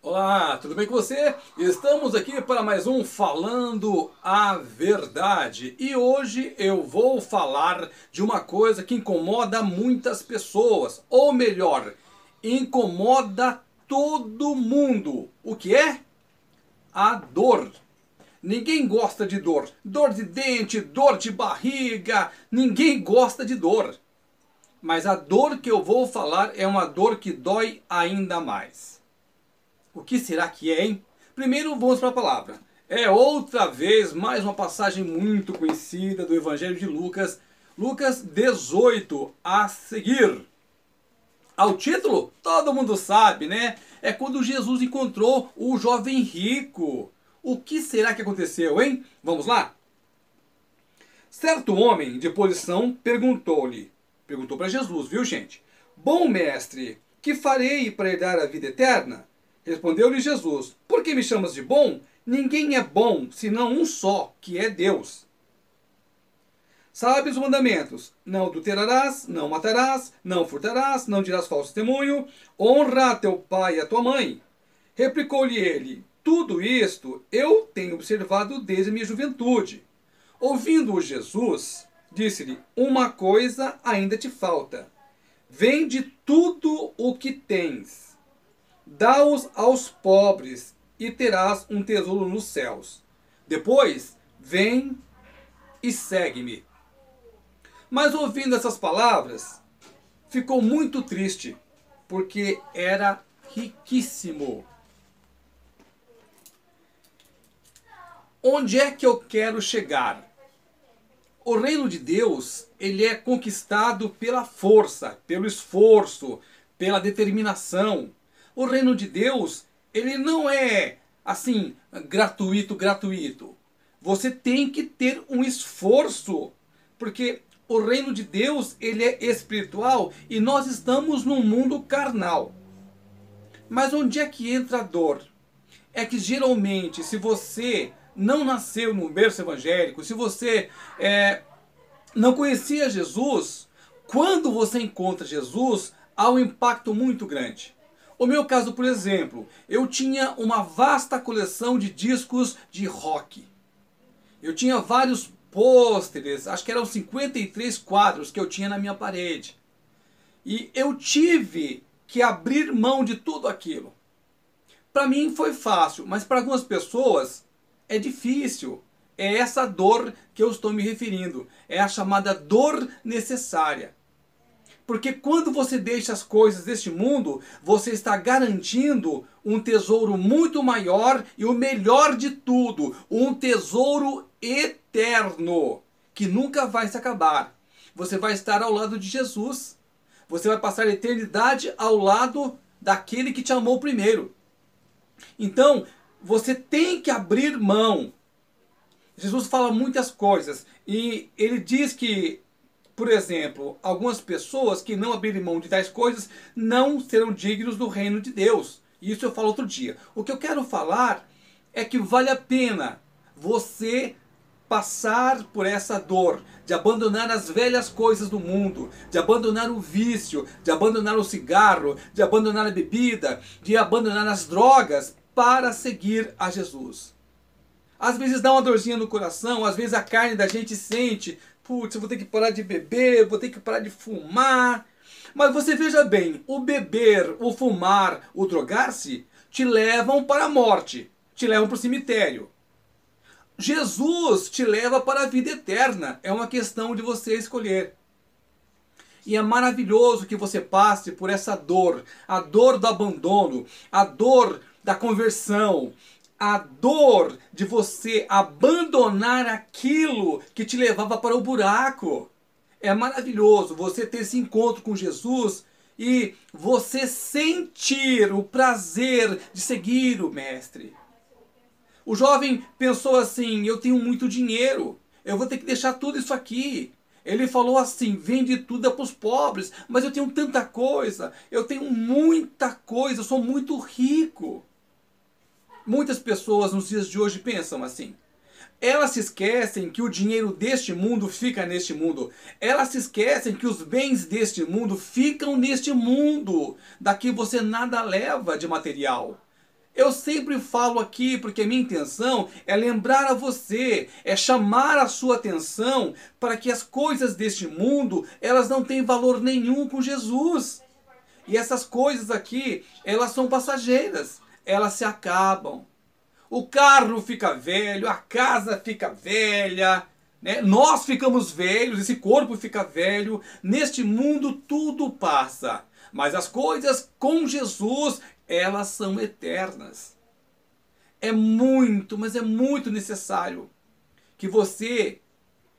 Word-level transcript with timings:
Olá, 0.00 0.56
tudo 0.58 0.76
bem 0.76 0.86
com 0.86 0.94
você? 0.94 1.34
Estamos 1.56 2.14
aqui 2.14 2.40
para 2.40 2.62
mais 2.62 2.86
um 2.86 3.02
Falando 3.02 4.12
a 4.22 4.56
Verdade. 4.56 5.74
E 5.76 5.96
hoje 5.96 6.54
eu 6.56 6.84
vou 6.84 7.20
falar 7.20 7.90
de 8.12 8.22
uma 8.22 8.38
coisa 8.38 8.84
que 8.84 8.94
incomoda 8.94 9.60
muitas 9.60 10.22
pessoas. 10.22 11.04
Ou 11.10 11.32
melhor, 11.32 11.94
incomoda 12.44 13.60
todo 13.88 14.54
mundo. 14.54 15.28
O 15.42 15.56
que 15.56 15.74
é? 15.74 16.00
A 16.94 17.16
dor. 17.16 17.72
Ninguém 18.40 18.86
gosta 18.86 19.26
de 19.26 19.40
dor. 19.40 19.68
Dor 19.84 20.14
de 20.14 20.22
dente, 20.22 20.80
dor 20.80 21.18
de 21.18 21.32
barriga. 21.32 22.30
Ninguém 22.52 23.02
gosta 23.02 23.44
de 23.44 23.56
dor. 23.56 23.96
Mas 24.80 25.06
a 25.06 25.16
dor 25.16 25.58
que 25.58 25.68
eu 25.68 25.82
vou 25.82 26.06
falar 26.06 26.52
é 26.56 26.64
uma 26.68 26.86
dor 26.86 27.16
que 27.16 27.32
dói 27.32 27.82
ainda 27.90 28.40
mais. 28.40 28.97
O 29.98 30.04
que 30.04 30.16
será 30.20 30.46
que 30.48 30.72
é, 30.72 30.84
hein? 30.84 31.04
Primeiro 31.34 31.76
vamos 31.76 31.98
para 31.98 32.10
a 32.10 32.12
palavra. 32.12 32.60
É 32.88 33.10
outra 33.10 33.66
vez 33.66 34.12
mais 34.12 34.44
uma 34.44 34.54
passagem 34.54 35.02
muito 35.02 35.52
conhecida 35.52 36.24
do 36.24 36.36
Evangelho 36.36 36.76
de 36.76 36.86
Lucas, 36.86 37.40
Lucas 37.76 38.22
18 38.22 39.34
a 39.42 39.66
seguir. 39.66 40.46
Ao 41.56 41.76
título, 41.76 42.32
todo 42.44 42.72
mundo 42.72 42.96
sabe, 42.96 43.48
né? 43.48 43.74
É 44.00 44.12
quando 44.12 44.40
Jesus 44.40 44.82
encontrou 44.82 45.52
o 45.56 45.76
jovem 45.76 46.22
rico. 46.22 47.10
O 47.42 47.56
que 47.56 47.82
será 47.82 48.14
que 48.14 48.22
aconteceu, 48.22 48.80
hein? 48.80 49.04
Vamos 49.20 49.46
lá? 49.46 49.74
Certo 51.28 51.74
homem 51.74 52.20
de 52.20 52.30
posição 52.30 52.96
perguntou-lhe, 53.02 53.90
perguntou 54.28 54.56
para 54.56 54.68
Jesus, 54.68 55.08
viu 55.08 55.24
gente? 55.24 55.60
Bom 55.96 56.28
mestre, 56.28 56.98
que 57.20 57.34
farei 57.34 57.90
para 57.90 58.10
herdar 58.10 58.38
a 58.38 58.46
vida 58.46 58.68
eterna? 58.68 59.26
Respondeu-lhe 59.68 60.18
Jesus: 60.18 60.74
Por 60.88 61.02
que 61.02 61.14
me 61.14 61.22
chamas 61.22 61.52
de 61.52 61.60
bom? 61.60 62.00
Ninguém 62.24 62.74
é 62.74 62.82
bom, 62.82 63.30
senão 63.30 63.70
um 63.70 63.84
só, 63.84 64.34
que 64.40 64.56
é 64.56 64.70
Deus. 64.70 65.26
Sabes 66.90 67.34
os 67.34 67.42
mandamentos: 67.42 68.14
Não 68.24 68.46
adulterarás, 68.46 69.28
não 69.28 69.46
matarás, 69.50 70.14
não 70.24 70.48
furtarás, 70.48 71.06
não 71.06 71.22
dirás 71.22 71.46
falso 71.46 71.74
testemunho, 71.74 72.26
honra 72.58 73.10
a 73.10 73.16
teu 73.16 73.36
pai 73.36 73.76
e 73.76 73.80
a 73.80 73.86
tua 73.86 74.02
mãe. 74.02 74.40
Replicou-lhe 74.94 75.58
ele: 75.58 76.02
Tudo 76.24 76.62
isto 76.62 77.22
eu 77.30 77.68
tenho 77.74 77.94
observado 77.94 78.62
desde 78.62 78.90
minha 78.90 79.04
juventude. 79.04 79.84
Ouvindo-o 80.40 80.98
Jesus, 80.98 81.86
disse-lhe: 82.10 82.58
Uma 82.74 83.10
coisa 83.10 83.78
ainda 83.84 84.16
te 84.16 84.30
falta. 84.30 84.90
Vende 85.50 86.10
tudo 86.24 86.94
o 86.96 87.14
que 87.14 87.34
tens 87.34 88.08
Dá-os 88.90 89.50
aos 89.54 89.88
pobres 89.88 90.74
e 90.98 91.10
terás 91.10 91.66
um 91.68 91.82
tesouro 91.82 92.28
nos 92.28 92.44
céus. 92.44 93.02
Depois, 93.46 94.16
vem 94.40 94.98
e 95.82 95.92
segue-me. 95.92 96.64
Mas 97.90 98.14
ouvindo 98.14 98.56
essas 98.56 98.78
palavras, 98.78 99.60
ficou 100.28 100.60
muito 100.62 101.02
triste, 101.02 101.56
porque 102.08 102.60
era 102.74 103.22
riquíssimo. 103.54 104.66
Onde 108.42 108.80
é 108.80 108.90
que 108.90 109.04
eu 109.04 109.18
quero 109.18 109.60
chegar? 109.60 110.26
O 111.44 111.56
reino 111.58 111.88
de 111.88 111.98
Deus, 111.98 112.66
ele 112.80 113.04
é 113.04 113.14
conquistado 113.14 114.10
pela 114.10 114.44
força, 114.44 115.18
pelo 115.26 115.46
esforço, 115.46 116.40
pela 116.76 117.00
determinação. 117.00 118.10
O 118.58 118.66
reino 118.66 118.92
de 118.92 119.06
Deus, 119.06 119.66
ele 119.94 120.18
não 120.18 120.50
é 120.50 120.96
assim, 121.24 121.76
gratuito, 122.08 122.74
gratuito. 122.74 123.56
Você 124.02 124.32
tem 124.32 124.68
que 124.68 124.82
ter 124.82 125.22
um 125.28 125.44
esforço, 125.44 126.50
porque 126.98 127.42
o 127.68 127.80
reino 127.80 128.12
de 128.12 128.24
Deus, 128.24 128.74
ele 128.80 129.04
é 129.04 129.24
espiritual 129.24 130.12
e 130.28 130.40
nós 130.40 130.66
estamos 130.66 131.24
num 131.24 131.40
mundo 131.40 131.80
carnal. 131.82 132.52
Mas 133.68 133.94
onde 133.94 134.18
é 134.18 134.26
que 134.26 134.52
entra 134.52 134.78
a 134.78 134.82
dor? 134.82 135.22
É 135.94 136.04
que 136.04 136.18
geralmente, 136.18 137.04
se 137.04 137.16
você 137.16 137.92
não 138.16 138.42
nasceu 138.42 138.92
num 138.92 139.08
berço 139.08 139.40
evangélico, 139.40 140.02
se 140.02 140.14
você 140.14 140.68
é, 140.98 141.42
não 142.12 142.34
conhecia 142.34 142.90
Jesus, 142.90 143.68
quando 144.08 144.50
você 144.50 144.80
encontra 144.80 145.24
Jesus, 145.24 145.92
há 146.16 146.28
um 146.28 146.40
impacto 146.40 146.92
muito 146.92 147.24
grande. 147.24 147.77
O 148.18 148.26
meu 148.26 148.44
caso, 148.44 148.72
por 148.72 148.84
exemplo, 148.84 149.48
eu 149.68 149.86
tinha 149.86 150.32
uma 150.32 150.62
vasta 150.62 151.20
coleção 151.20 151.78
de 151.78 151.88
discos 151.88 152.56
de 152.70 152.84
rock. 152.84 153.44
Eu 154.42 154.54
tinha 154.54 154.78
vários 154.78 155.30
pôsteres, 155.50 156.48
acho 156.48 156.64
que 156.64 156.72
eram 156.72 156.84
53 156.84 157.78
quadros 157.78 158.30
que 158.30 158.40
eu 158.40 158.48
tinha 158.48 158.68
na 158.68 158.78
minha 158.78 158.94
parede. 158.94 159.56
E 160.44 160.70
eu 160.74 160.94
tive 160.96 161.84
que 162.06 162.20
abrir 162.20 162.72
mão 162.72 163.04
de 163.04 163.16
tudo 163.16 163.46
aquilo. 163.46 163.94
Para 164.92 165.06
mim 165.06 165.34
foi 165.34 165.52
fácil, 165.52 166.06
mas 166.06 166.24
para 166.24 166.38
algumas 166.38 166.64
pessoas 166.64 167.44
é 167.88 167.98
difícil. 167.98 168.82
É 169.16 169.36
essa 169.36 169.66
dor 169.66 170.12
que 170.34 170.42
eu 170.42 170.50
estou 170.50 170.72
me 170.72 170.82
referindo. 170.82 171.46
É 171.68 171.80
a 171.80 171.88
chamada 171.88 172.34
dor 172.34 172.88
necessária. 173.04 173.94
Porque 174.88 175.12
quando 175.12 175.52
você 175.52 175.76
deixa 175.76 176.14
as 176.14 176.22
coisas 176.22 176.64
deste 176.64 176.90
mundo, 176.90 177.42
você 177.62 177.90
está 177.90 178.16
garantindo 178.16 179.22
um 179.44 179.60
tesouro 179.60 180.16
muito 180.16 180.62
maior 180.62 181.22
e 181.36 181.44
o 181.44 181.52
melhor 181.52 182.16
de 182.16 182.30
tudo, 182.30 182.96
um 183.10 183.34
tesouro 183.34 184.26
eterno, 184.40 185.82
que 186.14 186.26
nunca 186.26 186.66
vai 186.66 186.88
se 186.88 186.96
acabar. 186.96 187.54
Você 187.94 188.16
vai 188.16 188.32
estar 188.32 188.62
ao 188.62 188.72
lado 188.72 188.98
de 188.98 189.06
Jesus. 189.06 189.76
Você 190.26 190.48
vai 190.48 190.58
passar 190.58 190.86
a 190.86 190.92
eternidade 190.92 191.70
ao 191.76 191.94
lado 191.94 192.58
daquele 192.80 193.34
que 193.34 193.42
te 193.42 193.52
amou 193.52 193.78
primeiro. 193.78 194.34
Então, 195.38 195.84
você 196.22 196.54
tem 196.54 197.02
que 197.02 197.10
abrir 197.10 197.58
mão. 197.58 198.10
Jesus 199.18 199.48
fala 199.48 199.70
muitas 199.70 200.10
coisas 200.10 200.64
e 200.86 201.28
ele 201.36 201.60
diz 201.60 201.92
que 201.92 202.40
por 202.98 203.08
exemplo, 203.08 203.78
algumas 203.80 204.20
pessoas 204.20 204.82
que 204.82 204.96
não 204.96 205.12
abrirem 205.12 205.40
mão 205.40 205.60
de 205.60 205.68
tais 205.68 205.88
coisas 205.88 206.28
não 206.56 206.98
serão 206.98 207.32
dignos 207.32 207.76
do 207.76 207.86
reino 207.86 208.20
de 208.20 208.32
Deus. 208.32 208.82
Isso 209.00 209.24
eu 209.24 209.30
falo 209.30 209.46
outro 209.46 209.64
dia. 209.64 209.96
O 210.16 210.24
que 210.24 210.32
eu 210.32 210.36
quero 210.36 210.64
falar 210.64 211.24
é 211.72 211.84
que 211.84 211.96
vale 211.96 212.28
a 212.28 212.34
pena 212.34 213.00
você 213.36 214.16
passar 214.68 215.44
por 215.44 215.64
essa 215.64 216.00
dor, 216.00 216.42
de 216.66 216.74
abandonar 216.74 217.30
as 217.30 217.48
velhas 217.48 217.88
coisas 217.88 218.28
do 218.28 218.40
mundo, 218.40 218.90
de 219.12 219.16
abandonar 219.16 219.70
o 219.70 219.78
vício, 219.78 220.44
de 220.64 220.72
abandonar 220.72 221.16
o 221.16 221.22
cigarro, 221.22 221.96
de 222.12 222.20
abandonar 222.20 222.66
a 222.66 222.72
bebida, 222.72 223.40
de 223.62 223.76
abandonar 223.76 224.26
as 224.26 224.44
drogas 224.44 225.16
para 225.36 225.72
seguir 225.72 226.34
a 226.36 226.50
Jesus. 226.50 227.16
Às 227.98 228.16
vezes 228.16 228.40
dá 228.40 228.52
uma 228.52 228.62
dorzinha 228.62 228.96
no 228.96 229.08
coração, 229.08 229.64
às 229.64 229.74
vezes 229.74 229.92
a 229.92 230.02
carne 230.02 230.36
da 230.36 230.46
gente 230.46 230.76
sente, 230.76 231.36
putz, 231.68 231.94
eu 231.94 232.00
vou 232.00 232.08
ter 232.08 232.16
que 232.16 232.24
parar 232.24 232.48
de 232.48 232.62
beber, 232.62 233.28
vou 233.28 233.38
ter 233.38 233.50
que 233.50 233.60
parar 233.60 233.80
de 233.80 233.90
fumar. 233.90 234.86
Mas 235.34 235.52
você 235.52 235.76
veja 235.76 236.02
bem, 236.02 236.42
o 236.46 236.60
beber, 236.60 237.36
o 237.38 237.52
fumar, 237.52 238.30
o 238.34 238.46
drogar-se 238.46 239.26
te 239.50 239.64
levam 239.64 240.24
para 240.24 240.44
a 240.44 240.48
morte, 240.48 241.10
te 241.34 241.46
levam 241.46 241.68
para 241.68 241.74
o 241.74 241.78
cemitério. 241.78 242.50
Jesus 243.58 244.48
te 244.48 244.64
leva 244.64 244.98
para 244.98 245.24
a 245.24 245.26
vida 245.26 245.50
eterna, 245.50 246.18
é 246.22 246.32
uma 246.32 246.46
questão 246.46 246.96
de 246.96 247.02
você 247.02 247.36
escolher. 247.36 247.94
E 249.26 249.36
é 249.36 249.42
maravilhoso 249.42 250.24
que 250.24 250.36
você 250.36 250.62
passe 250.62 251.12
por 251.12 251.28
essa 251.28 251.54
dor, 251.54 252.02
a 252.26 252.40
dor 252.40 252.78
do 252.78 252.86
abandono, 252.86 253.66
a 253.92 254.06
dor 254.06 254.62
da 254.82 254.94
conversão, 254.94 255.92
a 256.38 256.58
dor 256.58 257.36
de 257.52 257.64
você 257.64 258.24
abandonar 258.28 259.46
aquilo 259.46 260.40
que 260.54 260.64
te 260.64 260.76
levava 260.76 261.18
para 261.18 261.34
o 261.34 261.40
buraco. 261.40 262.30
É 262.80 262.94
maravilhoso 262.94 263.74
você 263.74 264.06
ter 264.06 264.18
esse 264.20 264.38
encontro 264.38 264.82
com 264.82 264.94
Jesus 264.94 265.64
e 265.98 266.34
você 266.52 267.08
sentir 267.08 268.32
o 268.32 268.42
prazer 268.42 269.40
de 269.52 269.60
seguir 269.60 270.22
o 270.22 270.30
Mestre. 270.30 270.94
O 272.06 272.14
jovem 272.14 272.64
pensou 272.78 273.16
assim: 273.16 273.66
eu 273.66 273.78
tenho 273.78 273.98
muito 273.98 274.28
dinheiro, 274.28 274.98
eu 275.24 275.36
vou 275.36 275.46
ter 275.46 275.58
que 275.58 275.66
deixar 275.66 275.94
tudo 275.94 276.18
isso 276.18 276.32
aqui. 276.32 276.92
Ele 277.24 277.48
falou 277.48 277.76
assim: 277.76 278.16
vende 278.16 278.58
tudo 278.58 278.90
para 278.92 279.02
os 279.02 279.10
pobres, 279.10 279.72
mas 279.88 280.04
eu 280.04 280.12
tenho 280.12 280.30
tanta 280.30 280.64
coisa, 280.64 281.32
eu 281.50 281.64
tenho 281.64 281.90
muita 281.90 282.70
coisa, 282.72 283.20
eu 283.20 283.24
sou 283.24 283.42
muito 283.42 283.76
rico. 283.76 284.64
Muitas 285.88 286.18
pessoas 286.18 286.74
nos 286.74 286.90
dias 286.90 287.08
de 287.08 287.18
hoje 287.18 287.38
pensam 287.38 287.82
assim. 287.82 288.14
Elas 288.78 289.12
se 289.12 289.20
esquecem 289.20 289.88
que 289.88 290.02
o 290.02 290.10
dinheiro 290.10 290.52
deste 290.52 290.92
mundo 290.92 291.28
fica 291.28 291.64
neste 291.64 291.94
mundo. 291.94 292.30
Elas 292.60 292.88
se 292.88 292.98
esquecem 292.98 293.54
que 293.54 293.66
os 293.66 293.80
bens 293.80 294.26
deste 294.26 294.64
mundo 294.64 294.98
ficam 294.98 295.56
neste 295.56 295.90
mundo. 295.90 296.76
Daqui 297.00 297.30
você 297.30 297.62
nada 297.62 298.02
leva 298.02 298.58
de 298.58 298.68
material. 298.68 299.40
Eu 299.96 300.12
sempre 300.12 300.60
falo 300.60 301.00
aqui 301.00 301.38
porque 301.38 301.64
minha 301.64 301.80
intenção 301.80 302.50
é 302.66 302.76
lembrar 302.76 303.24
a 303.24 303.32
você, 303.32 304.10
é 304.26 304.36
chamar 304.36 304.98
a 304.98 305.08
sua 305.08 305.36
atenção 305.36 306.12
para 306.38 306.58
que 306.58 306.70
as 306.70 306.82
coisas 306.82 307.34
deste 307.34 307.66
mundo, 307.66 308.26
elas 308.42 308.68
não 308.68 308.84
têm 308.84 309.06
valor 309.06 309.40
nenhum 309.40 309.88
com 309.88 310.02
Jesus. 310.02 310.82
E 311.46 311.56
essas 311.56 311.82
coisas 311.82 312.30
aqui, 312.30 312.84
elas 313.06 313.30
são 313.30 313.48
passageiras, 313.48 314.38
elas 314.68 314.92
se 314.92 315.04
acabam. 315.04 315.86
O 316.50 316.66
carro 316.66 317.20
fica 317.22 317.54
velho, 317.54 318.08
a 318.08 318.14
casa 318.14 318.78
fica 318.78 319.08
velha, 319.08 320.06
né? 320.40 320.60
nós 320.60 321.06
ficamos 321.06 321.50
velhos, 321.50 321.98
esse 321.98 322.16
corpo 322.16 322.54
fica 322.56 322.84
velho. 322.84 323.42
Neste 323.62 324.04
mundo 324.04 324.52
tudo 324.52 325.10
passa. 325.10 325.84
Mas 326.12 326.34
as 326.34 326.46
coisas 326.46 327.10
com 327.18 327.46
Jesus, 327.46 328.20
elas 328.46 328.88
são 328.88 329.18
eternas. 329.18 330.16
É 331.20 331.32
muito, 331.32 332.16
mas 332.18 332.36
é 332.36 332.42
muito 332.42 332.90
necessário 332.90 333.70
que 334.36 334.46
você 334.46 335.20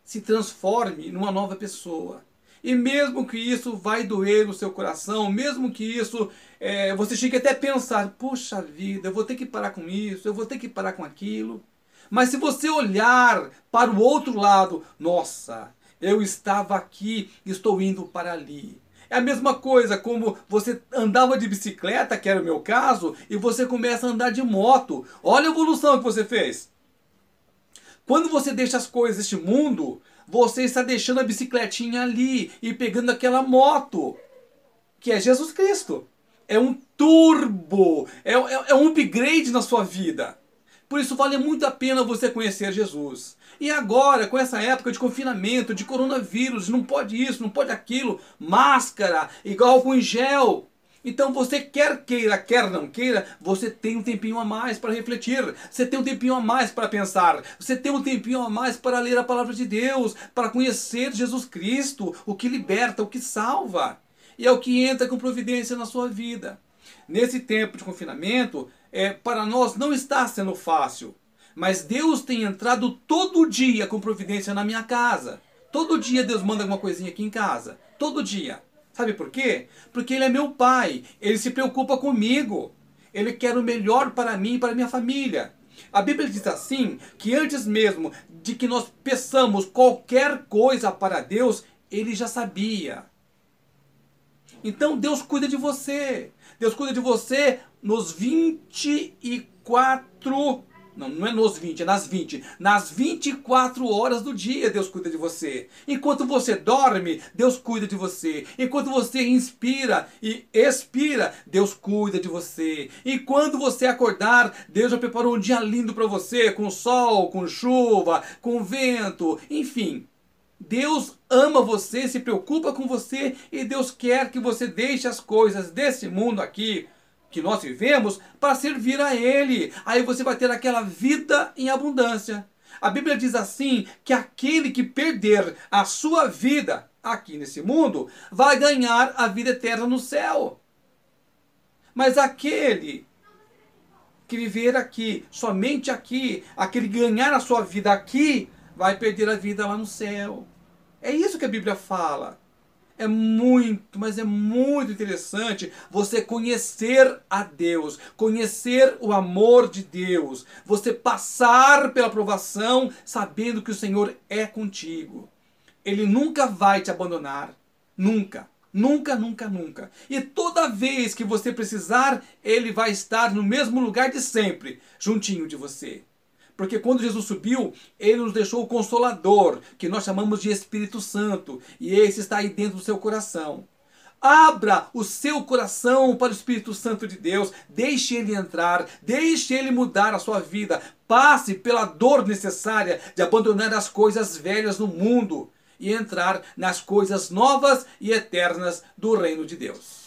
se 0.04 0.22
transforme 0.22 1.12
numa 1.12 1.32
nova 1.32 1.56
pessoa. 1.56 2.26
E 2.64 2.76
mesmo 2.76 3.26
que 3.26 3.38
isso 3.38 3.76
vai 3.76 4.04
doer 4.04 4.46
no 4.46 4.54
seu 4.54 4.72
coração, 4.72 5.32
mesmo 5.32 5.72
que 5.72 5.84
isso 5.84 6.30
é, 6.60 6.94
você 6.96 7.16
chegue 7.16 7.38
até 7.38 7.52
a 7.52 7.56
pensar, 7.56 8.10
puxa 8.18 8.62
vida, 8.62 9.08
eu 9.08 9.14
vou 9.14 9.24
ter 9.24 9.36
que 9.36 9.46
parar 9.46 9.72
com 9.72 9.88
isso, 9.88 10.28
eu 10.28 10.34
vou 10.34 10.46
ter 10.46 10.58
que 10.58 10.68
parar 10.68 10.94
com 10.94 11.04
aquilo. 11.04 11.64
Mas 12.10 12.30
se 12.30 12.38
você 12.38 12.70
olhar 12.70 13.50
para 13.72 13.92
o 13.92 14.00
outro 14.00 14.38
lado, 14.38 14.84
nossa, 14.98 15.74
eu 16.02 16.22
estava 16.22 16.76
aqui, 16.76 17.30
estou 17.46 17.82
indo 17.82 18.04
para 18.04 18.34
ali. 18.34 18.82
É 19.10 19.18
a 19.18 19.22
mesma 19.22 19.56
coisa 19.56 19.98
como 19.98 20.38
você 20.48 20.82
andava 20.94 21.38
de 21.38 21.48
bicicleta, 21.48 22.18
que 22.18 22.30
era 22.30 22.42
o 22.42 22.44
meu 22.44 22.60
caso, 22.60 23.16
e 23.30 23.38
você 23.38 23.66
começa 23.66 24.06
a 24.06 24.12
andar 24.12 24.30
de 24.30 24.42
moto. 24.44 25.06
Olha 25.24 25.48
a 25.48 25.52
evolução 25.52 25.98
que 25.98 26.04
você 26.04 26.24
fez. 26.24 26.70
Quando 28.06 28.30
você 28.30 28.54
deixa 28.54 28.78
as 28.78 28.88
coisas 28.88 29.18
deste 29.18 29.36
mundo, 29.36 30.02
você 30.30 30.64
está 30.64 30.84
deixando 30.84 31.20
a 31.20 31.24
bicicletinha 31.24 32.04
ali 32.04 32.52
e 32.62 32.74
pegando 32.74 33.10
aquela 33.10 33.42
moto, 33.42 34.16
que 35.00 35.12
é 35.12 35.20
Jesus 35.20 35.52
Cristo. 35.52 36.08
É 36.48 36.60
um 36.60 36.74
turbo, 36.96 38.08
é, 38.24 38.34
é, 38.34 38.64
é 38.70 38.76
um 38.76 38.88
upgrade 38.88 39.52
na 39.52 39.62
sua 39.62 39.84
vida. 39.84 40.38
Por 40.88 41.00
isso 41.00 41.16
vale 41.16 41.38
muito 41.38 41.66
a 41.66 41.72
pena 41.72 42.04
você 42.04 42.30
conhecer 42.30 42.72
Jesus. 42.74 43.38
E 43.60 43.70
agora, 43.70 44.26
com 44.26 44.38
essa 44.38 44.62
época 44.62 44.92
de 44.92 44.98
confinamento, 44.98 45.76
de 45.76 45.86
coronavírus, 45.86 46.68
não 46.68 46.84
pode 46.84 47.22
isso, 47.22 47.44
não 47.44 47.50
pode 47.50 47.72
aquilo, 47.72 48.20
máscara, 48.40 49.30
igual 49.46 49.82
com 49.82 50.00
gel. 50.00 50.68
Então 51.04 51.32
você 51.32 51.62
quer 51.62 52.04
queira, 52.04 52.38
quer 52.38 52.70
não 52.70 52.88
queira, 52.88 53.26
você 53.40 53.70
tem 53.70 53.96
um 53.96 54.04
tempinho 54.04 54.38
a 54.38 54.44
mais 54.44 54.78
para 54.78 54.94
refletir, 54.94 55.56
você 55.72 55.86
tem 55.86 56.00
um 56.00 56.04
tempinho 56.04 56.36
a 56.36 56.42
mais 56.42 56.72
para 56.72 56.90
pensar, 56.90 57.42
você 57.58 57.76
tem 57.76 57.92
um 57.92 58.04
tempinho 58.04 58.42
a 58.42 58.50
mais 58.50 58.76
para 58.76 59.00
ler 59.00 59.18
a 59.18 59.24
palavra 59.24 59.54
de 59.54 59.66
Deus, 59.66 60.16
para 60.36 60.50
conhecer 60.50 61.14
Jesus 61.14 61.46
Cristo, 61.46 62.14
o 62.26 62.36
que 62.36 62.50
liberta, 62.50 63.02
o 63.02 63.08
que 63.08 63.20
salva. 63.20 64.00
E 64.38 64.46
é 64.46 64.52
o 64.52 64.60
que 64.60 64.86
entra 64.86 65.08
com 65.08 65.18
providência 65.18 65.76
na 65.76 65.86
sua 65.86 66.08
vida. 66.08 66.60
Nesse 67.08 67.42
tempo 67.42 67.78
de 67.78 67.84
confinamento, 67.84 68.70
é, 68.92 69.12
para 69.12 69.46
nós 69.46 69.76
não 69.76 69.94
está 69.94 70.28
sendo 70.28 70.56
fácil. 70.56 71.16
Mas 71.56 71.84
Deus 71.84 72.22
tem 72.22 72.44
entrado 72.44 72.92
todo 73.08 73.50
dia 73.50 73.86
com 73.88 74.00
providência 74.00 74.54
na 74.54 74.64
minha 74.64 74.84
casa. 74.84 75.42
Todo 75.72 76.00
dia 76.00 76.24
Deus 76.24 76.42
manda 76.42 76.64
alguma 76.64 76.80
coisinha 76.80 77.10
aqui 77.10 77.24
em 77.24 77.30
casa. 77.30 77.78
Todo 77.98 78.24
dia. 78.24 78.62
Sabe 79.00 79.14
por 79.14 79.30
quê? 79.30 79.70
Porque 79.94 80.14
Ele 80.14 80.26
é 80.26 80.30
meu 80.30 80.52
pai. 80.52 81.06
Ele 81.22 81.38
se 81.38 81.52
preocupa 81.52 81.98
comigo. 81.98 82.76
Ele 83.14 83.32
quer 83.32 83.58
o 83.58 83.64
melhor 83.64 84.12
para 84.12 84.36
mim 84.36 84.56
e 84.56 84.60
para 84.60 84.76
minha 84.76 84.90
família. 84.90 85.54
A 85.90 86.02
Bíblia 86.02 86.28
diz 86.28 86.46
assim: 86.46 87.00
que 87.18 87.34
antes 87.34 87.66
mesmo 87.66 88.12
de 88.44 88.56
que 88.56 88.68
nós 88.68 88.92
peçamos 89.02 89.66
qualquer 89.66 90.44
coisa 90.50 90.92
para 90.92 91.22
Deus, 91.22 91.64
Ele 91.90 92.14
já 92.14 92.28
sabia. 92.28 93.06
Então 94.62 94.98
Deus 94.98 95.22
cuida 95.22 95.48
de 95.48 95.56
você. 95.56 96.34
Deus 96.60 96.74
cuida 96.74 96.92
de 96.92 97.00
você 97.00 97.62
nos 97.82 98.12
24 98.12 100.66
não, 101.00 101.08
não 101.08 101.28
é 101.28 101.32
nos 101.32 101.58
20, 101.58 101.82
é 101.82 101.86
nas 101.86 102.06
20. 102.06 102.44
Nas 102.60 102.92
24 102.92 103.88
horas 103.88 104.22
do 104.22 104.34
dia 104.34 104.70
Deus 104.70 104.90
cuida 104.90 105.10
de 105.10 105.16
você. 105.16 105.70
Enquanto 105.88 106.26
você 106.26 106.56
dorme, 106.56 107.22
Deus 107.34 107.58
cuida 107.58 107.88
de 107.88 107.96
você. 107.96 108.46
Enquanto 108.58 108.90
você 108.90 109.26
inspira 109.26 110.10
e 110.22 110.46
expira, 110.54 111.34
Deus 111.48 111.74
cuida 111.74 112.20
de 112.20 112.28
você. 112.28 112.90
E 113.06 113.18
quando 113.18 113.58
você 113.58 113.86
acordar, 113.86 114.54
Deus 114.68 114.92
já 114.92 114.98
preparou 114.98 115.36
um 115.36 115.40
dia 115.40 115.62
lindo 115.62 115.94
para 115.94 116.06
você, 116.06 116.52
com 116.52 116.70
sol, 116.70 117.30
com 117.30 117.48
chuva, 117.48 118.22
com 118.42 118.62
vento, 118.62 119.40
enfim. 119.50 120.06
Deus 120.60 121.18
ama 121.30 121.62
você, 121.62 122.10
se 122.10 122.20
preocupa 122.20 122.74
com 122.74 122.86
você 122.86 123.38
e 123.50 123.64
Deus 123.64 123.92
quer 123.92 124.30
que 124.30 124.40
você 124.42 124.68
deixe 124.68 125.08
as 125.08 125.22
coisas 125.22 125.72
desse 125.72 126.10
mundo 126.10 126.42
aqui 126.42 126.86
que 127.30 127.42
nós 127.42 127.62
vivemos 127.62 128.20
para 128.40 128.56
servir 128.56 129.00
a 129.00 129.16
Ele. 129.16 129.74
Aí 129.86 130.04
você 130.04 130.24
vai 130.24 130.36
ter 130.36 130.50
aquela 130.50 130.82
vida 130.82 131.54
em 131.56 131.70
abundância. 131.70 132.48
A 132.82 132.90
Bíblia 132.90 133.18
diz 133.18 133.36
assim: 133.36 133.88
que 134.04 134.14
aquele 134.14 134.72
que 134.72 134.84
perder 134.84 135.56
a 135.70 135.86
sua 135.86 136.28
vida 136.28 136.90
aqui 137.02 137.38
nesse 137.38 137.62
mundo 137.62 138.10
vai 138.32 138.58
ganhar 138.58 139.14
a 139.16 139.28
vida 139.28 139.52
eterna 139.52 139.88
no 139.88 140.00
céu. 140.00 140.60
Mas 141.94 142.18
aquele 142.18 143.08
que 144.28 144.38
viver 144.38 144.76
aqui, 144.76 145.26
somente 145.32 145.90
aqui, 145.90 146.44
aquele 146.56 146.88
que 146.88 147.00
ganhar 147.00 147.34
a 147.34 147.40
sua 147.40 147.62
vida 147.62 147.92
aqui, 147.92 148.50
vai 148.76 148.98
perder 148.98 149.28
a 149.28 149.36
vida 149.36 149.66
lá 149.66 149.76
no 149.76 149.88
céu. 149.88 150.48
É 151.02 151.12
isso 151.12 151.40
que 151.40 151.46
a 151.46 151.50
Bíblia 151.50 151.76
fala. 151.76 152.40
É 153.00 153.08
muito, 153.08 153.98
mas 153.98 154.18
é 154.18 154.26
muito 154.26 154.92
interessante 154.92 155.72
você 155.90 156.22
conhecer 156.22 157.22
a 157.30 157.44
Deus, 157.46 157.98
conhecer 158.18 158.98
o 159.00 159.14
amor 159.14 159.70
de 159.70 159.84
Deus, 159.84 160.46
você 160.66 160.92
passar 160.92 161.94
pela 161.94 162.10
provação 162.10 162.92
sabendo 163.06 163.62
que 163.62 163.72
o 163.72 163.76
Senhor 163.76 164.14
é 164.30 164.46
contigo. 164.46 165.30
Ele 165.86 166.06
nunca 166.06 166.46
vai 166.46 166.82
te 166.82 166.92
abandonar, 166.92 167.58
nunca. 167.98 168.50
Nunca, 168.72 169.16
nunca, 169.16 169.48
nunca. 169.48 169.90
E 170.10 170.22
toda 170.22 170.70
vez 170.70 171.16
que 171.16 171.24
você 171.24 171.54
precisar, 171.54 172.22
ele 172.44 172.72
vai 172.72 172.92
estar 172.92 173.34
no 173.34 173.42
mesmo 173.42 173.80
lugar 173.80 174.12
de 174.12 174.22
sempre, 174.22 174.80
juntinho 175.00 175.48
de 175.48 175.56
você. 175.56 176.04
Porque 176.60 176.78
quando 176.78 177.02
Jesus 177.02 177.24
subiu, 177.24 177.72
ele 177.98 178.18
nos 178.18 178.34
deixou 178.34 178.62
o 178.62 178.68
consolador, 178.68 179.62
que 179.78 179.88
nós 179.88 180.04
chamamos 180.04 180.42
de 180.42 180.52
Espírito 180.52 181.00
Santo, 181.00 181.62
e 181.80 181.98
esse 181.98 182.20
está 182.20 182.40
aí 182.40 182.50
dentro 182.50 182.76
do 182.76 182.84
seu 182.84 182.98
coração. 182.98 183.66
Abra 184.20 184.88
o 184.94 185.02
seu 185.06 185.42
coração 185.46 186.18
para 186.18 186.28
o 186.28 186.36
Espírito 186.36 186.74
Santo 186.74 187.08
de 187.08 187.18
Deus, 187.18 187.54
deixe 187.70 188.16
ele 188.16 188.36
entrar, 188.36 188.86
deixe 189.02 189.54
ele 189.54 189.72
mudar 189.72 190.14
a 190.14 190.20
sua 190.20 190.42
vida. 190.42 190.82
Passe 191.08 191.54
pela 191.54 191.86
dor 191.86 192.28
necessária 192.28 193.00
de 193.16 193.22
abandonar 193.22 193.74
as 193.74 193.88
coisas 193.88 194.36
velhas 194.36 194.78
no 194.78 194.88
mundo 194.88 195.50
e 195.80 195.94
entrar 195.94 196.42
nas 196.58 196.82
coisas 196.82 197.30
novas 197.30 197.86
e 198.02 198.12
eternas 198.12 198.84
do 198.98 199.16
reino 199.16 199.46
de 199.46 199.56
Deus. 199.56 199.99